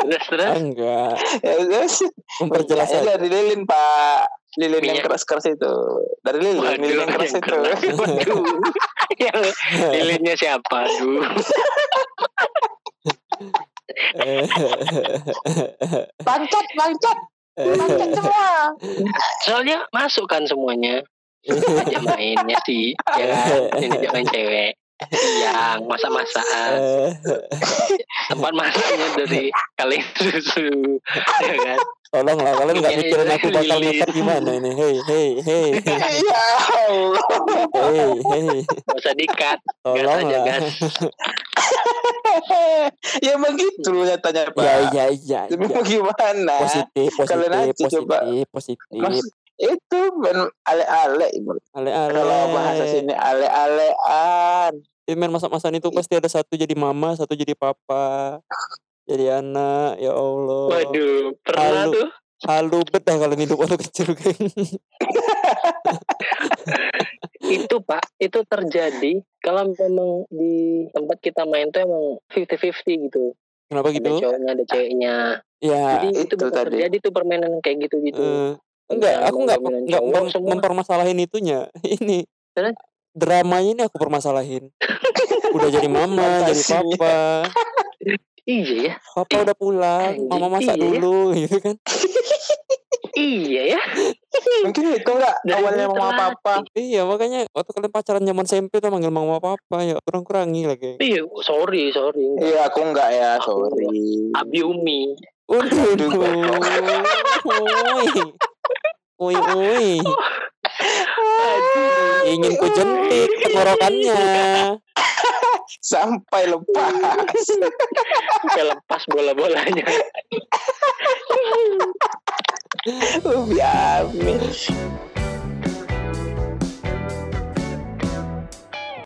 terus 0.00 0.24
terus. 0.26 0.50
Enggak, 0.56 1.12
ya 1.38 1.52
terus 1.60 1.94
memperjelas 2.38 2.88
aja. 2.90 3.14
dari 3.14 3.28
lilin 3.28 3.62
pak 3.62 4.26
lilin 4.58 4.82
yang 4.82 4.98
Minyak. 4.98 5.06
keras 5.06 5.22
keras 5.22 5.46
itu 5.46 5.74
dari 6.20 6.38
lilin 6.40 6.58
Waduh, 6.58 6.82
lilin 6.82 6.98
yang 6.98 7.10
keras 7.10 7.30
yang 7.30 7.38
itu. 7.38 8.38
Yang 9.14 9.38
lilinnya 9.94 10.34
siapa? 10.34 10.78
Aduh. 10.82 11.22
Pancat 16.26 16.66
pancat 16.74 17.18
pancat 17.56 18.10
semua 18.14 18.50
Soalnya 19.44 19.84
masuk 19.92 20.26
kan 20.30 20.46
semuanya. 20.46 21.02
Aja 21.48 21.98
mainnya 22.04 22.58
sih. 22.68 22.92
Ya 23.16 23.24
kan? 23.32 23.80
Ini 23.80 23.96
jangan 24.04 24.24
cewek. 24.28 24.72
Yang 25.40 25.80
masak-masakan. 25.88 26.70
Tempat 28.28 28.52
masaknya 28.52 29.08
dari 29.16 29.48
kaleng 29.80 30.04
susu. 30.20 30.68
Ya 31.40 31.56
kan? 31.56 31.78
Tolonglah, 32.10 32.58
kalian 32.58 32.82
nggak 32.82 32.94
mikirin 32.98 33.30
aku 33.30 33.46
bakal 33.54 33.78
nyetar 33.78 34.10
gimana 34.10 34.50
ini? 34.58 34.74
Hei, 34.74 34.98
hei, 34.98 35.28
hei, 35.46 35.78
ya 36.26 36.42
Allah 36.90 37.22
hei, 37.86 38.18
hei. 38.18 38.66
Gak 38.66 38.98
usah 38.98 39.14
dikat. 39.14 39.58
Gas 39.86 40.18
aja 40.18 40.38
gas. 40.42 40.66
ya 43.26 43.34
begitu 43.36 43.90
nyatanya 43.90 44.42
pak 44.50 44.60
Ya, 44.60 44.74
ya, 44.90 45.04
ya, 45.14 45.40
Tapi 45.46 45.64
ya. 45.66 45.80
gimana 45.82 46.54
Positif, 46.60 47.10
Kalian 47.18 47.50
positif, 47.50 47.82
aja 47.82 47.94
coba. 47.94 48.16
positif, 48.20 48.46
positif. 48.50 48.94
Mas, 48.94 49.18
itu 49.56 49.98
main 50.16 50.38
ale-ale 50.62 51.26
Ale-ale. 51.72 52.10
kalau 52.10 52.38
bahasa 52.50 52.84
sini 52.86 53.12
ale-alean 53.12 54.72
Di 55.02 55.12
main 55.12 55.28
masak-masakan 55.28 55.76
itu 55.76 55.88
pasti 55.90 56.14
ada 56.14 56.26
satu 56.26 56.54
jadi 56.54 56.72
mama, 56.72 57.12
satu 57.12 57.34
jadi 57.34 57.52
papa, 57.52 58.38
jadi 59.02 59.38
anak. 59.38 59.98
Ya 59.98 60.10
Allah. 60.10 60.66
Waduh, 60.70 61.34
pernah 61.40 61.82
Halu. 61.82 61.92
tuh. 61.92 62.08
Halu 62.40 62.78
bedah 62.86 63.14
kalian 63.18 63.42
hidup 63.42 63.58
waktu 63.58 63.76
kecil, 63.76 64.14
geng. 64.14 64.38
Itu 67.50 67.76
Pak, 67.82 68.04
itu 68.22 68.38
terjadi 68.46 69.12
kalau 69.42 69.74
memang 69.74 70.10
di 70.30 70.86
tempat 70.94 71.18
kita 71.18 71.42
main 71.48 71.74
tuh 71.74 71.82
emang 71.82 72.04
50-50 72.30 73.06
gitu. 73.10 73.24
Kenapa 73.70 73.90
Ada 73.90 73.96
gitu? 73.98 74.10
cowoknya, 74.22 74.48
ada 74.54 74.64
ceweknya. 74.66 75.14
Ya, 75.60 75.84
Jadi 75.98 76.08
itu, 76.24 76.34
itu 76.34 76.46
tadi. 76.48 76.56
terjadi 76.72 76.96
tuh 77.02 77.12
permainan 77.12 77.52
kayak 77.60 77.90
gitu 77.90 77.96
gitu. 78.02 78.20
eh, 78.22 78.52
enggak, 78.90 79.14
aku 79.28 79.38
enggak 79.46 79.58
enggak 79.62 80.02
mem- 80.02 80.32
semua. 80.32 80.48
mempermasalahin 80.56 81.18
itunya. 81.20 81.66
Ini 82.00 82.26
Terus? 82.54 82.74
dramanya 83.10 83.70
ini 83.74 83.82
aku 83.86 83.98
permasalahin. 83.98 84.70
Udah 85.56 85.68
jadi 85.70 85.88
mama, 85.90 86.46
jadi 86.46 86.62
papa. 86.62 87.50
Iya 88.48 88.74
ya, 88.82 88.94
Papa 89.14 89.44
udah 89.44 89.54
pulang, 89.54 90.26
mama 90.26 90.58
masak 90.58 90.74
iya 90.74 90.80
ya. 90.80 90.82
dulu 90.82 91.18
gitu 91.44 91.56
kan. 91.60 91.76
Iya 93.14 93.62
ya. 93.74 93.80
mungkin 94.64 94.94
itu 94.94 95.10
enggak 95.10 95.36
Dari 95.42 95.56
awalnya 95.56 95.86
mama 95.90 95.98
terlatih. 95.98 96.38
papa 96.38 96.54
Iya, 96.72 97.02
makanya 97.02 97.40
waktu 97.50 97.70
kalian 97.72 97.92
pacaran 97.92 98.22
zaman 98.22 98.44
SMP 98.46 98.72
tuh 98.78 98.90
manggil 98.90 99.10
mama 99.10 99.38
papa 99.38 99.76
ya 99.82 99.98
kurang-kurangi 100.02 100.62
lah, 100.66 100.76
geng. 100.78 100.98
Iya, 100.98 101.26
sorry, 101.42 101.90
sorry. 101.90 102.26
iya 102.38 102.66
aku 102.66 102.78
enggak 102.84 103.10
ya 103.10 103.38
sorry 103.42 104.30
Abi 104.36 104.60
Umi. 104.62 105.14
Waduh. 105.50 105.98
Oi. 107.50 108.06
Oi, 109.20 109.34
oi. 109.34 109.88
Ingin 112.24 112.54
ku 112.54 112.66
jentik 112.70 113.30
tenggorokannya. 113.42 114.20
sampai 115.80 116.44
lepas 116.46 116.92
Sampai 117.42 118.62
lepas 118.62 119.02
bola-bolanya. 119.08 119.84
Lubiarme. 122.86 124.40